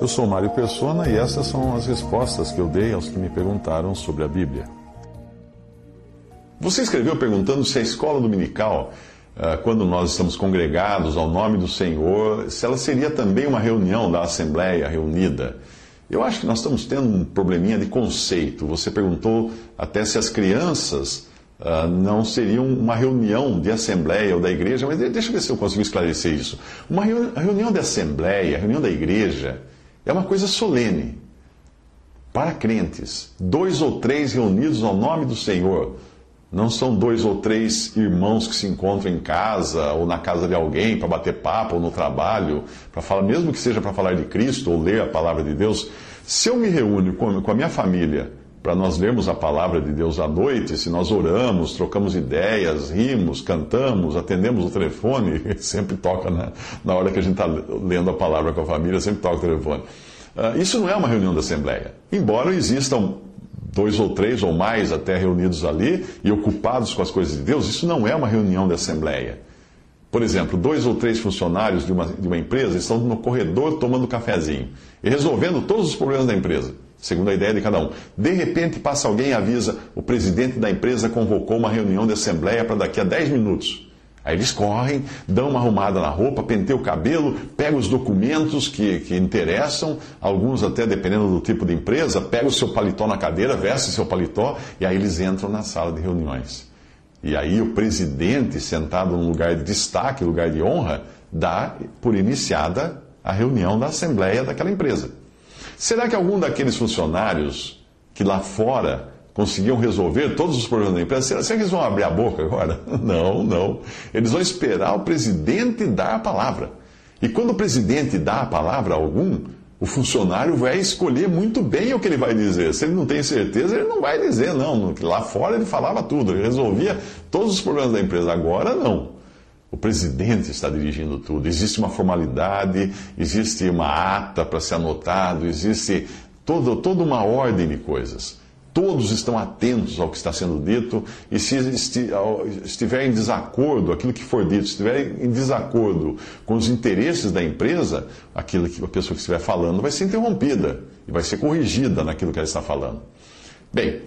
Eu 0.00 0.06
sou 0.06 0.28
Mário 0.28 0.50
Persona 0.50 1.08
e 1.08 1.16
essas 1.16 1.48
são 1.48 1.74
as 1.74 1.86
respostas 1.86 2.52
que 2.52 2.60
eu 2.60 2.68
dei 2.68 2.92
aos 2.92 3.08
que 3.08 3.18
me 3.18 3.28
perguntaram 3.28 3.96
sobre 3.96 4.22
a 4.22 4.28
Bíblia. 4.28 4.64
Você 6.60 6.82
escreveu 6.82 7.16
perguntando 7.16 7.64
se 7.64 7.80
a 7.80 7.82
escola 7.82 8.20
dominical 8.20 8.92
ah, 9.36 9.56
quando 9.56 9.84
nós 9.84 10.12
estamos 10.12 10.36
congregados 10.36 11.16
ao 11.16 11.28
nome 11.28 11.58
do 11.58 11.66
Senhor, 11.66 12.48
se 12.48 12.64
ela 12.64 12.76
seria 12.76 13.10
também 13.10 13.46
uma 13.46 13.58
reunião 13.58 14.10
da 14.10 14.22
Assembleia 14.22 14.88
reunida. 14.88 15.56
Eu 16.08 16.22
acho 16.22 16.40
que 16.40 16.46
nós 16.46 16.58
estamos 16.58 16.86
tendo 16.86 17.08
um 17.08 17.24
probleminha 17.24 17.76
de 17.76 17.86
conceito. 17.86 18.66
Você 18.66 18.92
perguntou 18.92 19.50
até 19.76 20.04
se 20.04 20.16
as 20.16 20.28
crianças 20.28 21.28
uh, 21.58 21.88
não 21.88 22.24
seriam 22.24 22.64
uma 22.64 22.94
reunião 22.94 23.60
de 23.60 23.70
Assembleia 23.70 24.34
ou 24.36 24.40
da 24.40 24.50
igreja, 24.50 24.86
mas 24.86 24.96
deixa 24.96 25.28
eu 25.28 25.32
ver 25.32 25.40
se 25.40 25.50
eu 25.50 25.56
consigo 25.56 25.82
esclarecer 25.82 26.34
isso. 26.34 26.56
Uma 26.88 27.04
reunião 27.04 27.72
de 27.72 27.80
Assembleia, 27.80 28.58
reunião 28.58 28.80
da 28.80 28.88
igreja, 28.88 29.60
é 30.08 30.12
uma 30.12 30.24
coisa 30.24 30.46
solene 30.46 31.18
para 32.32 32.52
crentes. 32.52 33.34
Dois 33.38 33.82
ou 33.82 34.00
três 34.00 34.32
reunidos 34.32 34.82
ao 34.82 34.96
nome 34.96 35.26
do 35.26 35.36
Senhor. 35.36 35.96
Não 36.50 36.70
são 36.70 36.94
dois 36.94 37.26
ou 37.26 37.36
três 37.42 37.94
irmãos 37.94 38.46
que 38.46 38.54
se 38.54 38.66
encontram 38.66 39.12
em 39.12 39.20
casa 39.20 39.92
ou 39.92 40.06
na 40.06 40.18
casa 40.18 40.48
de 40.48 40.54
alguém 40.54 40.98
para 40.98 41.08
bater 41.08 41.34
papo 41.34 41.74
ou 41.74 41.80
no 41.80 41.90
trabalho, 41.90 42.64
para 42.90 43.02
falar, 43.02 43.22
mesmo 43.22 43.52
que 43.52 43.58
seja 43.58 43.82
para 43.82 43.92
falar 43.92 44.14
de 44.14 44.24
Cristo 44.24 44.70
ou 44.72 44.80
ler 44.80 45.02
a 45.02 45.06
palavra 45.06 45.44
de 45.44 45.54
Deus. 45.54 45.90
Se 46.24 46.48
eu 46.48 46.56
me 46.56 46.68
reúno 46.68 47.12
com 47.12 47.50
a 47.50 47.54
minha 47.54 47.68
família 47.68 48.32
para 48.62 48.74
nós 48.74 48.98
lermos 48.98 49.28
a 49.28 49.34
palavra 49.34 49.80
de 49.80 49.92
Deus 49.92 50.18
à 50.18 50.26
noite, 50.26 50.76
se 50.76 50.90
nós 50.90 51.10
oramos, 51.10 51.74
trocamos 51.74 52.14
ideias, 52.14 52.90
rimos, 52.90 53.40
cantamos, 53.40 54.16
atendemos 54.16 54.64
o 54.64 54.70
telefone, 54.70 55.56
sempre 55.58 55.96
toca 55.96 56.30
na, 56.30 56.52
na 56.84 56.94
hora 56.94 57.10
que 57.10 57.18
a 57.18 57.22
gente 57.22 57.32
está 57.32 57.46
lendo 57.46 58.10
a 58.10 58.14
palavra 58.14 58.52
com 58.52 58.60
a 58.60 58.66
família, 58.66 59.00
sempre 59.00 59.20
toca 59.20 59.36
o 59.36 59.40
telefone. 59.40 59.82
Uh, 60.36 60.60
isso 60.60 60.78
não 60.78 60.88
é 60.88 60.94
uma 60.94 61.08
reunião 61.08 61.32
da 61.32 61.40
Assembleia. 61.40 61.94
Embora 62.12 62.54
existam 62.54 63.14
dois 63.72 64.00
ou 64.00 64.10
três 64.10 64.42
ou 64.42 64.52
mais 64.52 64.92
até 64.92 65.16
reunidos 65.16 65.64
ali 65.64 66.04
e 66.24 66.32
ocupados 66.32 66.92
com 66.94 67.02
as 67.02 67.10
coisas 67.10 67.36
de 67.36 67.42
Deus, 67.42 67.68
isso 67.68 67.86
não 67.86 68.06
é 68.06 68.14
uma 68.14 68.26
reunião 68.26 68.66
de 68.66 68.74
assembleia. 68.74 69.40
Por 70.10 70.22
exemplo, 70.22 70.58
dois 70.58 70.86
ou 70.86 70.94
três 70.94 71.18
funcionários 71.18 71.84
de 71.84 71.92
uma, 71.92 72.06
de 72.06 72.26
uma 72.26 72.38
empresa 72.38 72.78
estão 72.78 72.98
no 72.98 73.18
corredor 73.18 73.78
tomando 73.78 74.08
cafezinho 74.08 74.68
e 75.02 75.10
resolvendo 75.10 75.66
todos 75.66 75.90
os 75.90 75.94
problemas 75.94 76.26
da 76.26 76.34
empresa, 76.34 76.74
segundo 77.00 77.30
a 77.30 77.34
ideia 77.34 77.54
de 77.54 77.60
cada 77.60 77.78
um. 77.78 77.90
De 78.16 78.30
repente 78.32 78.78
passa 78.80 79.08
alguém 79.08 79.28
e 79.28 79.32
avisa: 79.32 79.76
o 79.94 80.02
presidente 80.02 80.58
da 80.58 80.70
empresa 80.70 81.08
convocou 81.08 81.56
uma 81.56 81.70
reunião 81.70 82.06
de 82.06 82.12
assembleia 82.12 82.64
para 82.64 82.76
daqui 82.76 83.00
a 83.00 83.04
10 83.04 83.30
minutos. 83.30 83.88
Aí 84.24 84.34
eles 84.34 84.52
correm, 84.52 85.04
dão 85.26 85.48
uma 85.48 85.58
arrumada 85.58 86.00
na 86.00 86.10
roupa, 86.10 86.42
penteiam 86.42 86.78
o 86.78 86.82
cabelo, 86.82 87.34
pegam 87.56 87.78
os 87.78 87.88
documentos 87.88 88.68
que, 88.68 89.00
que 89.00 89.16
interessam, 89.16 89.96
alguns 90.20 90.62
até 90.62 90.86
dependendo 90.86 91.30
do 91.30 91.40
tipo 91.40 91.64
de 91.64 91.72
empresa, 91.72 92.20
pegam 92.20 92.48
o 92.48 92.52
seu 92.52 92.68
paletó 92.68 93.06
na 93.06 93.16
cadeira, 93.16 93.56
vestem 93.56 93.90
seu 93.90 94.04
paletó 94.04 94.58
e 94.78 94.84
aí 94.84 94.96
eles 94.96 95.18
entram 95.18 95.48
na 95.48 95.62
sala 95.62 95.92
de 95.92 96.02
reuniões. 96.02 96.68
E 97.22 97.34
aí 97.34 97.62
o 97.62 97.72
presidente, 97.72 98.60
sentado 98.60 99.16
num 99.16 99.28
lugar 99.28 99.56
de 99.56 99.64
destaque, 99.64 100.22
lugar 100.22 100.50
de 100.50 100.62
honra, 100.62 101.04
dá 101.32 101.76
por 102.00 102.14
iniciada 102.14 103.02
a 103.24 103.32
reunião 103.32 103.78
da 103.78 103.86
assembleia 103.86 104.44
daquela 104.44 104.70
empresa. 104.70 105.10
Será 105.78 106.08
que 106.08 106.16
algum 106.16 106.40
daqueles 106.40 106.76
funcionários 106.76 107.80
que 108.12 108.24
lá 108.24 108.40
fora 108.40 109.14
conseguiam 109.32 109.76
resolver 109.76 110.34
todos 110.34 110.56
os 110.56 110.66
problemas 110.66 110.96
da 110.96 111.02
empresa, 111.02 111.22
será, 111.22 111.42
será 111.44 111.56
que 111.56 111.62
eles 111.62 111.70
vão 111.70 111.80
abrir 111.80 112.02
a 112.02 112.10
boca 112.10 112.42
agora? 112.42 112.80
Não, 113.00 113.44
não. 113.44 113.80
Eles 114.12 114.32
vão 114.32 114.40
esperar 114.40 114.96
o 114.96 115.00
presidente 115.00 115.86
dar 115.86 116.16
a 116.16 116.18
palavra. 116.18 116.72
E 117.22 117.28
quando 117.28 117.50
o 117.50 117.54
presidente 117.54 118.18
dá 118.18 118.40
a 118.40 118.46
palavra 118.46 118.94
a 118.94 118.96
algum, 118.96 119.38
o 119.78 119.86
funcionário 119.86 120.56
vai 120.56 120.78
escolher 120.80 121.28
muito 121.28 121.62
bem 121.62 121.94
o 121.94 122.00
que 122.00 122.08
ele 122.08 122.16
vai 122.16 122.34
dizer. 122.34 122.74
Se 122.74 122.84
ele 122.84 122.94
não 122.94 123.06
tem 123.06 123.22
certeza, 123.22 123.76
ele 123.76 123.86
não 123.86 124.00
vai 124.00 124.18
dizer, 124.20 124.52
não. 124.54 124.92
Lá 125.00 125.22
fora 125.22 125.54
ele 125.54 125.64
falava 125.64 126.02
tudo, 126.02 126.32
ele 126.32 126.42
resolvia 126.42 126.98
todos 127.30 127.54
os 127.54 127.60
problemas 127.60 127.92
da 127.92 128.00
empresa. 128.00 128.32
Agora 128.32 128.74
não. 128.74 129.17
O 129.70 129.76
presidente 129.76 130.50
está 130.50 130.70
dirigindo 130.70 131.18
tudo. 131.18 131.46
Existe 131.46 131.78
uma 131.78 131.90
formalidade, 131.90 132.92
existe 133.16 133.68
uma 133.68 134.16
ata 134.16 134.44
para 134.44 134.60
ser 134.60 134.76
anotado, 134.76 135.46
existe 135.46 136.08
todo, 136.44 136.76
toda 136.76 137.02
uma 137.02 137.22
ordem 137.22 137.68
de 137.68 137.76
coisas 137.76 138.38
todos 138.78 139.10
estão 139.10 139.36
atentos 139.36 139.98
ao 139.98 140.08
que 140.08 140.16
está 140.16 140.32
sendo 140.32 140.64
dito, 140.64 141.02
e 141.32 141.38
se 141.40 141.56
estiver 142.64 143.06
em 143.06 143.10
desacordo, 143.10 143.90
aquilo 143.90 144.12
que 144.12 144.22
for 144.22 144.46
dito, 144.46 144.66
estiver 144.66 145.20
em 145.20 145.32
desacordo 145.32 146.16
com 146.46 146.54
os 146.54 146.68
interesses 146.68 147.32
da 147.32 147.42
empresa, 147.42 148.06
aquilo 148.32 148.68
que 148.68 148.82
a 148.84 148.86
pessoa 148.86 149.14
que 149.14 149.20
estiver 149.20 149.40
falando 149.40 149.82
vai 149.82 149.90
ser 149.90 150.04
interrompida 150.04 150.78
e 151.08 151.10
vai 151.10 151.24
ser 151.24 151.38
corrigida 151.38 152.04
naquilo 152.04 152.30
que 152.30 152.38
ela 152.38 152.46
está 152.46 152.62
falando. 152.62 153.00
Bem, 153.72 154.00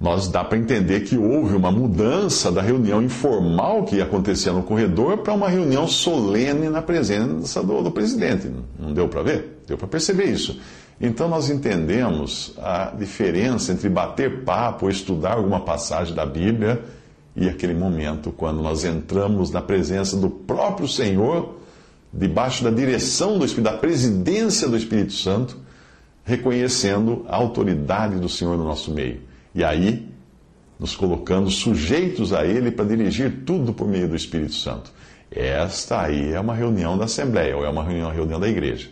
nós 0.00 0.28
dá 0.28 0.42
para 0.42 0.56
entender 0.56 1.00
que 1.00 1.18
houve 1.18 1.54
uma 1.54 1.70
mudança 1.70 2.50
da 2.50 2.62
reunião 2.62 3.02
informal 3.02 3.84
que 3.84 4.00
acontecia 4.00 4.50
no 4.50 4.62
corredor 4.62 5.18
para 5.18 5.34
uma 5.34 5.46
reunião 5.46 5.86
solene 5.86 6.70
na 6.70 6.80
presença 6.80 7.62
do, 7.62 7.82
do 7.82 7.90
presidente. 7.90 8.50
Não 8.78 8.94
deu 8.94 9.08
para 9.08 9.22
ver? 9.22 9.60
Deu 9.68 9.76
para 9.76 9.86
perceber 9.86 10.24
isso. 10.24 10.58
Então 10.98 11.28
nós 11.28 11.50
entendemos 11.50 12.54
a 12.56 12.94
diferença 12.96 13.72
entre 13.72 13.90
bater 13.90 14.42
papo 14.42 14.86
ou 14.86 14.90
estudar 14.90 15.34
alguma 15.34 15.60
passagem 15.60 16.14
da 16.14 16.24
Bíblia 16.24 16.82
e 17.36 17.46
aquele 17.46 17.74
momento 17.74 18.32
quando 18.32 18.62
nós 18.62 18.84
entramos 18.84 19.50
na 19.50 19.60
presença 19.60 20.16
do 20.16 20.30
próprio 20.30 20.88
Senhor, 20.88 21.56
debaixo 22.10 22.64
da 22.64 22.70
direção 22.70 23.38
do 23.38 23.46
da 23.60 23.74
presidência 23.74 24.66
do 24.66 24.78
Espírito 24.78 25.12
Santo, 25.12 25.58
reconhecendo 26.24 27.26
a 27.28 27.36
autoridade 27.36 28.18
do 28.18 28.30
Senhor 28.30 28.56
no 28.56 28.64
nosso 28.64 28.92
meio. 28.92 29.28
E 29.54 29.64
aí, 29.64 30.08
nos 30.78 30.96
colocando 30.96 31.50
sujeitos 31.50 32.32
a 32.32 32.46
Ele 32.46 32.70
para 32.70 32.84
dirigir 32.84 33.44
tudo 33.44 33.72
por 33.72 33.86
meio 33.86 34.08
do 34.08 34.16
Espírito 34.16 34.54
Santo. 34.54 34.92
Esta 35.30 36.02
aí 36.02 36.32
é 36.32 36.40
uma 36.40 36.54
reunião 36.54 36.98
da 36.98 37.04
Assembleia, 37.04 37.56
ou 37.56 37.64
é 37.64 37.68
uma 37.68 37.84
reunião, 37.84 38.08
uma 38.08 38.14
reunião 38.14 38.40
da 38.40 38.48
igreja. 38.48 38.88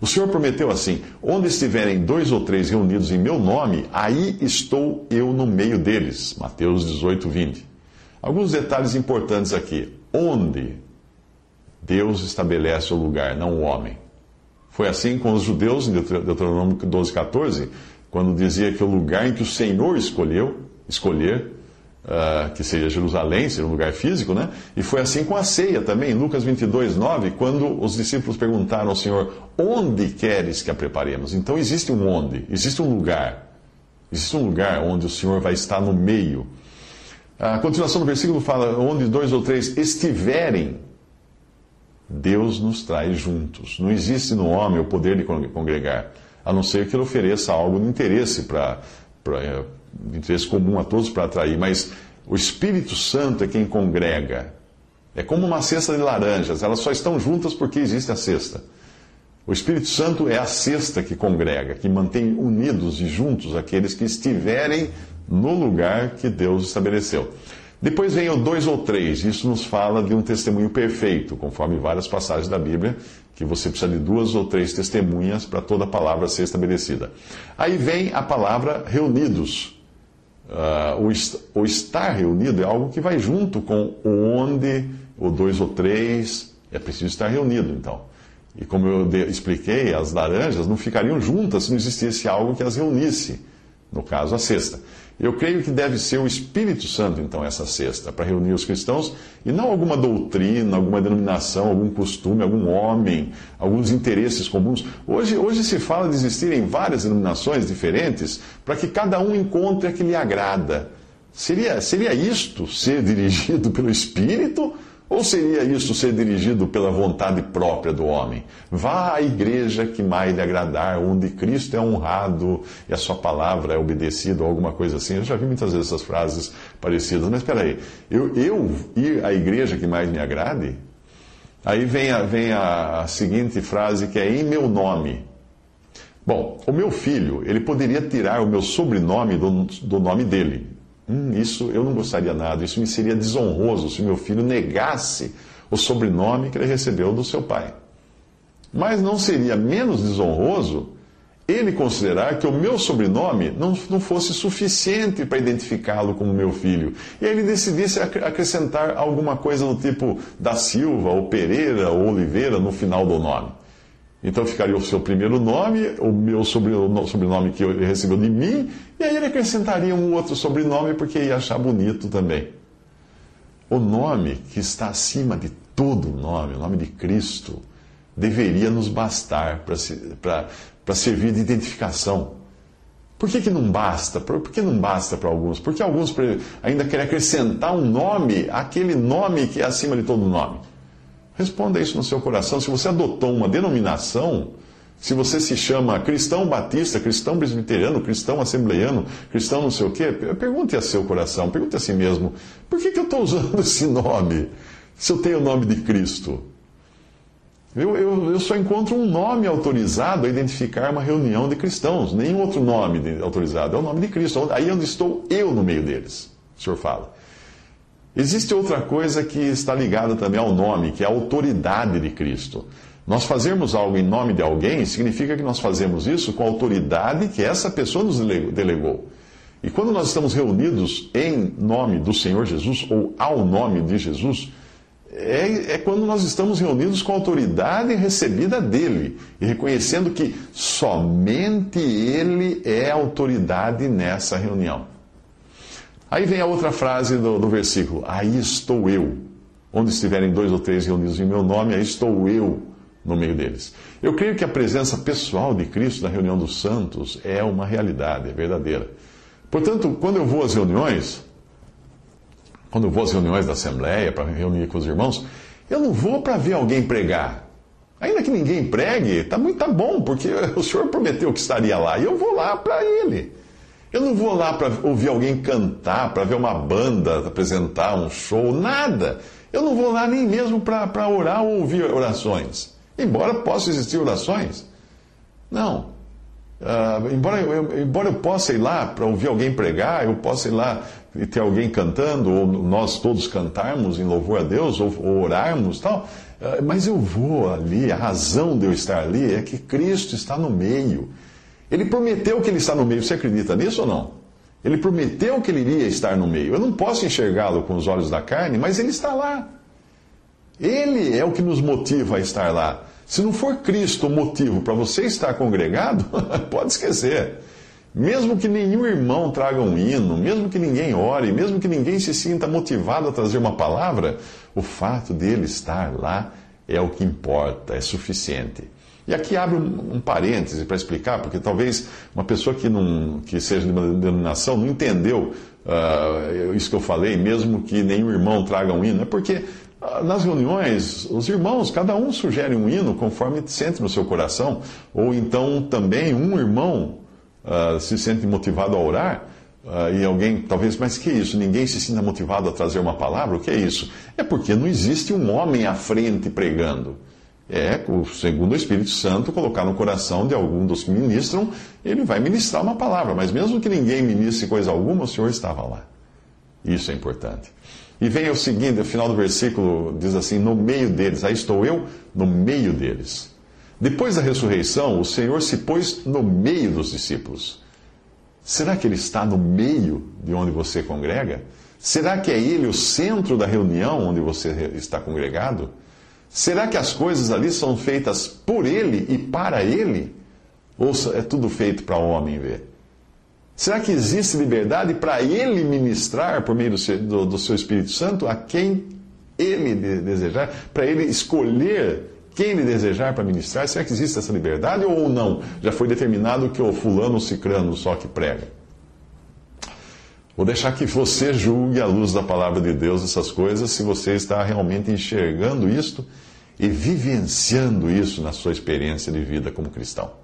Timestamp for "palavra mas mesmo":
362.74-363.60